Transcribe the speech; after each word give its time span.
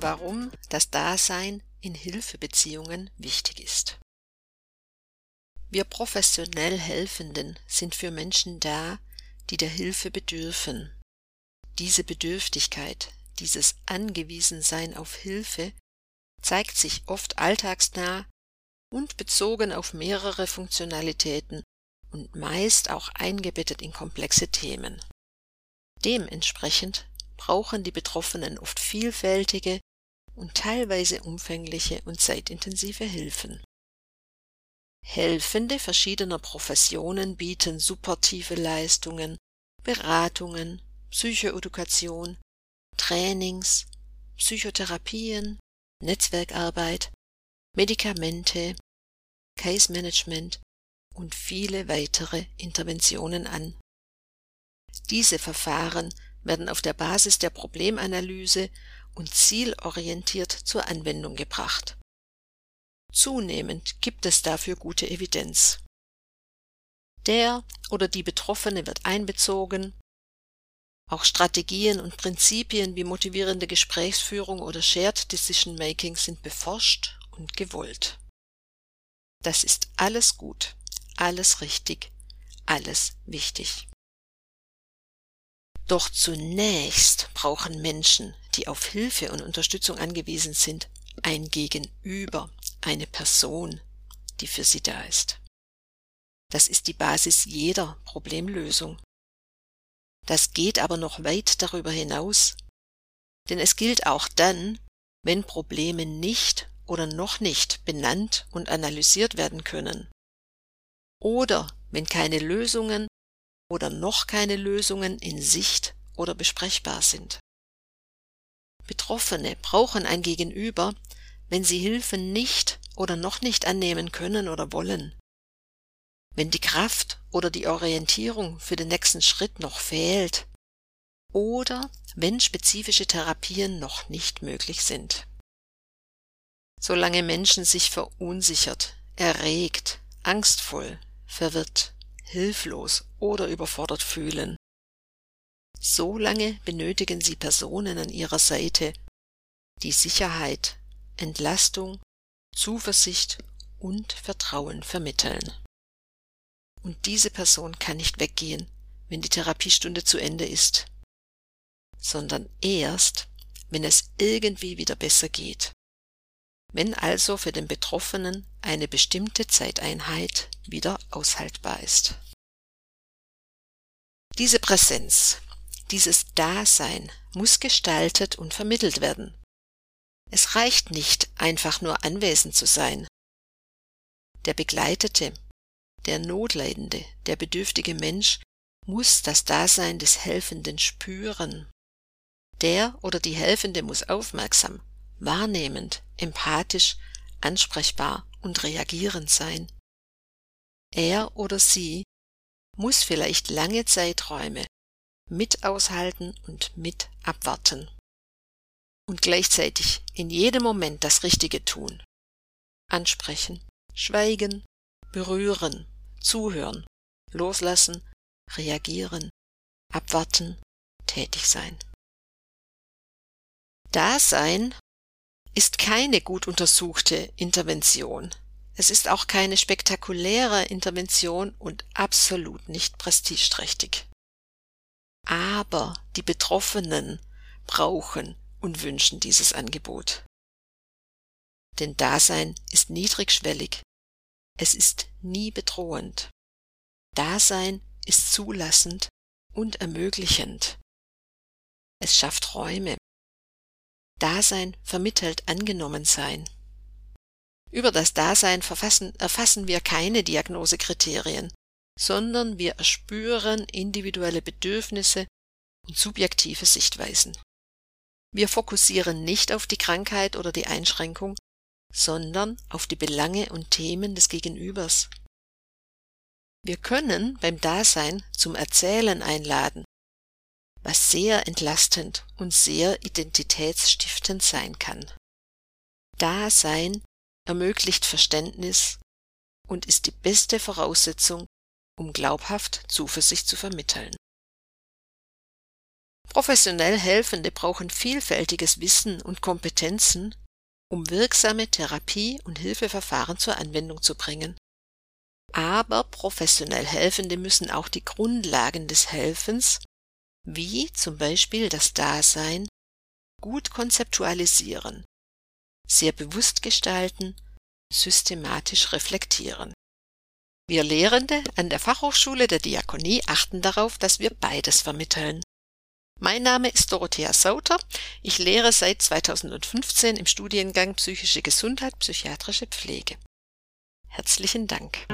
Warum 0.00 0.50
das 0.68 0.90
Dasein 0.90 1.62
in 1.80 1.94
Hilfebeziehungen 1.94 3.10
wichtig 3.16 3.60
ist. 3.60 3.98
Wir 5.70 5.84
professionell 5.84 6.78
Helfenden 6.78 7.58
sind 7.66 7.94
für 7.94 8.10
Menschen 8.10 8.60
da, 8.60 8.98
die 9.50 9.56
der 9.56 9.68
Hilfe 9.68 10.10
bedürfen. 10.10 10.90
Diese 11.78 12.04
Bedürftigkeit, 12.04 13.12
dieses 13.38 13.76
Angewiesensein 13.86 14.96
auf 14.96 15.14
Hilfe 15.14 15.72
zeigt 16.42 16.76
sich 16.76 17.02
oft 17.06 17.38
alltagsnah 17.38 18.26
und 18.90 19.16
bezogen 19.16 19.72
auf 19.72 19.94
mehrere 19.94 20.46
Funktionalitäten 20.46 21.62
und 22.10 22.34
meist 22.34 22.90
auch 22.90 23.08
eingebettet 23.10 23.82
in 23.82 23.92
komplexe 23.92 24.48
Themen. 24.48 25.00
Dementsprechend 26.04 27.06
brauchen 27.36 27.84
die 27.84 27.92
Betroffenen 27.92 28.58
oft 28.58 28.80
vielfältige 28.80 29.80
und 30.34 30.54
teilweise 30.54 31.22
umfängliche 31.22 32.02
und 32.04 32.20
zeitintensive 32.20 33.04
Hilfen. 33.04 33.62
Helfende 35.02 35.78
verschiedener 35.78 36.38
Professionen 36.38 37.36
bieten 37.36 37.78
supportive 37.78 38.54
Leistungen, 38.54 39.36
Beratungen, 39.82 40.82
Psychoedukation, 41.10 42.36
Trainings, 42.96 43.86
Psychotherapien, 44.36 45.58
Netzwerkarbeit, 46.02 47.10
Medikamente, 47.76 48.76
Case 49.60 49.92
Management 49.92 50.58
und 51.14 51.34
viele 51.34 51.86
weitere 51.86 52.46
Interventionen 52.56 53.46
an. 53.46 53.78
Diese 55.10 55.38
Verfahren 55.38 56.14
werden 56.42 56.70
auf 56.70 56.80
der 56.80 56.94
Basis 56.94 57.38
der 57.38 57.50
Problemanalyse 57.50 58.70
und 59.14 59.34
zielorientiert 59.34 60.50
zur 60.50 60.88
Anwendung 60.88 61.36
gebracht. 61.36 61.98
Zunehmend 63.12 64.00
gibt 64.00 64.24
es 64.24 64.40
dafür 64.40 64.76
gute 64.76 65.10
Evidenz. 65.10 65.80
Der 67.26 67.62
oder 67.90 68.08
die 68.08 68.22
Betroffene 68.22 68.86
wird 68.86 69.04
einbezogen, 69.04 69.92
auch 71.06 71.24
Strategien 71.24 72.00
und 72.00 72.16
Prinzipien 72.16 72.96
wie 72.96 73.04
motivierende 73.04 73.66
Gesprächsführung 73.66 74.60
oder 74.60 74.80
Shared 74.80 75.30
Decision 75.30 75.74
Making 75.74 76.16
sind 76.16 76.40
beforscht 76.40 77.18
und 77.32 77.58
gewollt. 77.58 78.19
Das 79.42 79.64
ist 79.64 79.88
alles 79.96 80.36
gut, 80.36 80.76
alles 81.16 81.60
richtig, 81.60 82.12
alles 82.66 83.12
wichtig. 83.26 83.88
Doch 85.86 86.08
zunächst 86.08 87.30
brauchen 87.34 87.82
Menschen, 87.82 88.34
die 88.54 88.68
auf 88.68 88.84
Hilfe 88.84 89.32
und 89.32 89.42
Unterstützung 89.42 89.98
angewiesen 89.98 90.54
sind, 90.54 90.88
ein 91.22 91.48
Gegenüber, 91.48 92.48
eine 92.80 93.06
Person, 93.06 93.80
die 94.40 94.46
für 94.46 94.64
sie 94.64 94.82
da 94.82 95.02
ist. 95.02 95.40
Das 96.52 96.68
ist 96.68 96.86
die 96.86 96.92
Basis 96.92 97.44
jeder 97.44 97.98
Problemlösung. 98.04 99.00
Das 100.26 100.52
geht 100.52 100.78
aber 100.78 100.96
noch 100.96 101.24
weit 101.24 101.60
darüber 101.62 101.90
hinaus, 101.90 102.56
denn 103.48 103.58
es 103.58 103.74
gilt 103.74 104.06
auch 104.06 104.28
dann, 104.28 104.78
wenn 105.24 105.42
Probleme 105.44 106.06
nicht 106.06 106.69
oder 106.90 107.06
noch 107.06 107.38
nicht 107.38 107.84
benannt 107.84 108.48
und 108.50 108.68
analysiert 108.68 109.36
werden 109.36 109.62
können. 109.62 110.10
Oder 111.22 111.72
wenn 111.92 112.04
keine 112.04 112.40
Lösungen 112.40 113.06
oder 113.70 113.90
noch 113.90 114.26
keine 114.26 114.56
Lösungen 114.56 115.16
in 115.20 115.40
Sicht 115.40 115.94
oder 116.16 116.34
besprechbar 116.34 117.00
sind. 117.00 117.38
Betroffene 118.88 119.54
brauchen 119.62 120.04
ein 120.04 120.22
Gegenüber, 120.22 120.92
wenn 121.48 121.62
sie 121.62 121.78
Hilfe 121.78 122.18
nicht 122.18 122.80
oder 122.96 123.14
noch 123.14 123.40
nicht 123.40 123.66
annehmen 123.68 124.10
können 124.10 124.48
oder 124.48 124.72
wollen. 124.72 125.16
Wenn 126.34 126.50
die 126.50 126.60
Kraft 126.60 127.20
oder 127.30 127.50
die 127.50 127.68
Orientierung 127.68 128.58
für 128.58 128.74
den 128.74 128.88
nächsten 128.88 129.22
Schritt 129.22 129.60
noch 129.60 129.78
fehlt. 129.78 130.48
Oder 131.32 131.88
wenn 132.16 132.40
spezifische 132.40 133.06
Therapien 133.06 133.78
noch 133.78 134.08
nicht 134.08 134.42
möglich 134.42 134.82
sind. 134.82 135.28
Solange 136.80 137.22
Menschen 137.22 137.64
sich 137.64 137.90
verunsichert, 137.90 138.96
erregt, 139.16 140.00
angstvoll, 140.22 140.98
verwirrt, 141.26 141.92
hilflos 142.24 143.04
oder 143.18 143.48
überfordert 143.48 144.02
fühlen, 144.02 144.56
so 145.82 146.18
lange 146.18 146.60
benötigen 146.66 147.22
sie 147.22 147.36
Personen 147.36 147.96
an 147.96 148.10
ihrer 148.10 148.38
Seite, 148.38 148.92
die 149.82 149.92
Sicherheit, 149.92 150.76
Entlastung, 151.16 151.98
Zuversicht 152.54 153.38
und 153.78 154.12
Vertrauen 154.12 154.82
vermitteln. 154.82 155.52
Und 156.82 157.06
diese 157.06 157.30
Person 157.30 157.78
kann 157.78 157.96
nicht 157.96 158.20
weggehen, 158.20 158.68
wenn 159.08 159.22
die 159.22 159.30
Therapiestunde 159.30 160.04
zu 160.04 160.18
Ende 160.18 160.46
ist, 160.46 160.84
sondern 161.98 162.48
erst, 162.60 163.28
wenn 163.70 163.84
es 163.84 164.10
irgendwie 164.18 164.76
wieder 164.76 164.96
besser 164.96 165.30
geht. 165.30 165.72
Wenn 166.72 166.94
also 166.94 167.36
für 167.36 167.52
den 167.52 167.66
Betroffenen 167.66 168.46
eine 168.62 168.88
bestimmte 168.88 169.46
Zeiteinheit 169.46 170.48
wieder 170.66 170.98
aushaltbar 171.10 171.80
ist. 171.80 172.14
Diese 174.38 174.60
Präsenz 174.60 175.40
dieses 175.90 176.26
Dasein 176.34 177.10
muss 177.34 177.58
gestaltet 177.58 178.36
und 178.36 178.54
vermittelt 178.54 179.00
werden. 179.00 179.34
Es 180.30 180.54
reicht 180.54 180.90
nicht, 180.92 181.28
einfach 181.36 181.80
nur 181.80 182.04
anwesend 182.04 182.54
zu 182.54 182.66
sein. 182.66 183.08
Der 184.44 184.54
Begleitete, 184.54 185.34
der 186.06 186.20
Notleidende, 186.20 187.04
der 187.26 187.36
bedürftige 187.36 187.94
Mensch 187.94 188.40
muss 188.86 189.22
das 189.22 189.44
Dasein 189.44 189.98
des 189.98 190.24
Helfenden 190.24 190.78
spüren. 190.78 191.68
Der 192.60 192.96
oder 193.02 193.18
die 193.18 193.34
Helfende 193.34 193.82
muss 193.82 194.04
aufmerksam, 194.04 194.80
wahrnehmend, 195.20 196.02
empathisch, 196.16 196.96
ansprechbar 197.40 198.26
und 198.40 198.62
reagierend 198.62 199.30
sein. 199.30 199.70
Er 200.92 201.36
oder 201.36 201.58
sie 201.58 202.02
muss 202.76 203.02
vielleicht 203.02 203.50
lange 203.50 203.84
Zeiträume 203.84 204.66
mit 205.28 205.64
aushalten 205.64 206.34
und 206.46 206.76
mit 206.76 207.08
abwarten. 207.22 207.88
Und 209.08 209.22
gleichzeitig 209.22 210.02
in 210.14 210.30
jedem 210.30 210.62
Moment 210.62 211.04
das 211.04 211.22
Richtige 211.22 211.64
tun. 211.64 212.02
Ansprechen, 212.90 213.64
schweigen, 213.94 214.64
berühren, 215.12 215.86
zuhören, 216.20 216.84
loslassen, 217.32 218.02
reagieren, 218.56 219.30
abwarten, 219.92 220.60
tätig 221.06 221.46
sein. 221.46 221.78
Dasein 223.92 224.74
ist 225.54 225.78
keine 225.78 226.20
gut 226.20 226.46
untersuchte 226.46 227.32
Intervention. 227.36 228.30
Es 228.74 228.90
ist 228.90 229.08
auch 229.08 229.26
keine 229.26 229.56
spektakuläre 229.56 230.64
Intervention 230.64 231.54
und 231.58 231.84
absolut 231.94 232.68
nicht 232.68 232.98
prestigeträchtig. 232.98 234.06
Aber 235.26 235.94
die 236.16 236.22
Betroffenen 236.22 237.20
brauchen 237.66 238.36
und 238.60 238.82
wünschen 238.82 239.20
dieses 239.20 239.52
Angebot. 239.52 240.24
Denn 241.78 241.96
Dasein 241.96 242.54
ist 242.70 242.90
niedrigschwellig. 242.90 243.82
Es 244.58 244.74
ist 244.74 245.08
nie 245.22 245.50
bedrohend. 245.50 246.30
Dasein 247.14 247.80
ist 248.06 248.32
zulassend 248.32 249.08
und 249.52 249.76
ermöglichend. 249.76 250.78
Es 252.02 252.16
schafft 252.16 252.54
Räume. 252.54 252.96
Dasein 254.20 254.76
vermittelt 254.84 255.42
Angenommensein. 255.48 256.48
Über 257.72 257.90
das 257.90 258.14
Dasein 258.14 258.62
verfassen, 258.62 259.12
erfassen 259.18 259.66
wir 259.66 259.80
keine 259.80 260.22
Diagnosekriterien 260.22 261.52
sondern 262.00 262.58
wir 262.58 262.72
erspüren 262.76 263.64
individuelle 263.64 264.40
Bedürfnisse 264.40 265.26
und 265.86 265.98
subjektive 265.98 266.64
Sichtweisen. 266.64 267.36
Wir 268.34 268.48
fokussieren 268.48 269.22
nicht 269.22 269.52
auf 269.52 269.66
die 269.66 269.76
Krankheit 269.76 270.36
oder 270.36 270.50
die 270.50 270.66
Einschränkung, 270.66 271.36
sondern 271.92 272.56
auf 272.70 272.86
die 272.86 272.96
Belange 272.96 273.50
und 273.50 273.70
Themen 273.70 274.14
des 274.14 274.30
Gegenübers. 274.30 275.10
Wir 276.64 276.78
können 276.78 277.36
beim 277.42 277.60
Dasein 277.60 278.24
zum 278.32 278.54
Erzählen 278.54 279.20
einladen, 279.22 279.84
was 280.82 281.10
sehr 281.10 281.46
entlastend 281.46 282.24
und 282.36 282.54
sehr 282.54 283.02
identitätsstiftend 283.04 284.42
sein 284.42 284.78
kann. 284.78 285.04
Dasein 286.18 287.02
ermöglicht 287.46 288.04
Verständnis 288.04 288.98
und 289.68 289.86
ist 289.86 290.06
die 290.06 290.10
beste 290.12 290.58
Voraussetzung, 290.58 291.46
um 291.98 292.12
glaubhaft 292.12 292.82
Zuversicht 292.88 293.46
zu 293.46 293.56
vermitteln. 293.56 294.14
Professionell 296.28 296.98
Helfende 296.98 297.50
brauchen 297.50 297.90
vielfältiges 297.90 298.80
Wissen 298.80 299.20
und 299.20 299.42
Kompetenzen, 299.42 300.34
um 300.90 301.08
wirksame 301.10 301.68
Therapie- 301.68 302.40
und 302.44 302.58
Hilfeverfahren 302.58 303.36
zur 303.38 303.56
Anwendung 303.56 304.00
zu 304.00 304.14
bringen. 304.14 304.56
Aber 305.52 306.04
professionell 306.04 306.86
Helfende 306.86 307.36
müssen 307.36 307.70
auch 307.70 307.88
die 307.88 308.04
Grundlagen 308.04 308.86
des 308.86 309.10
Helfens, 309.10 309.80
wie 310.46 310.92
zum 310.92 311.18
Beispiel 311.18 311.68
das 311.68 311.92
Dasein, 311.94 312.68
gut 313.40 313.70
konzeptualisieren, 313.70 315.04
sehr 315.86 316.12
bewusst 316.12 316.62
gestalten, 316.62 317.36
systematisch 317.92 318.92
reflektieren. 318.92 319.72
Wir 320.68 320.84
Lehrende 320.84 321.42
an 321.56 321.68
der 321.68 321.80
Fachhochschule 321.80 322.46
der 322.46 322.60
Diakonie 322.60 323.22
achten 323.26 323.60
darauf, 323.60 323.98
dass 323.98 324.20
wir 324.20 324.30
beides 324.30 324.82
vermitteln. 324.82 325.42
Mein 326.20 326.42
Name 326.42 326.68
ist 326.68 326.92
Dorothea 326.92 327.32
Sauter. 327.32 327.78
Ich 328.22 328.38
lehre 328.38 328.72
seit 328.72 329.02
2015 329.02 330.16
im 330.16 330.26
Studiengang 330.26 330.94
Psychische 330.94 331.42
Gesundheit, 331.42 331.98
psychiatrische 331.98 332.66
Pflege. 332.66 333.16
Herzlichen 334.06 334.66
Dank. 334.66 335.06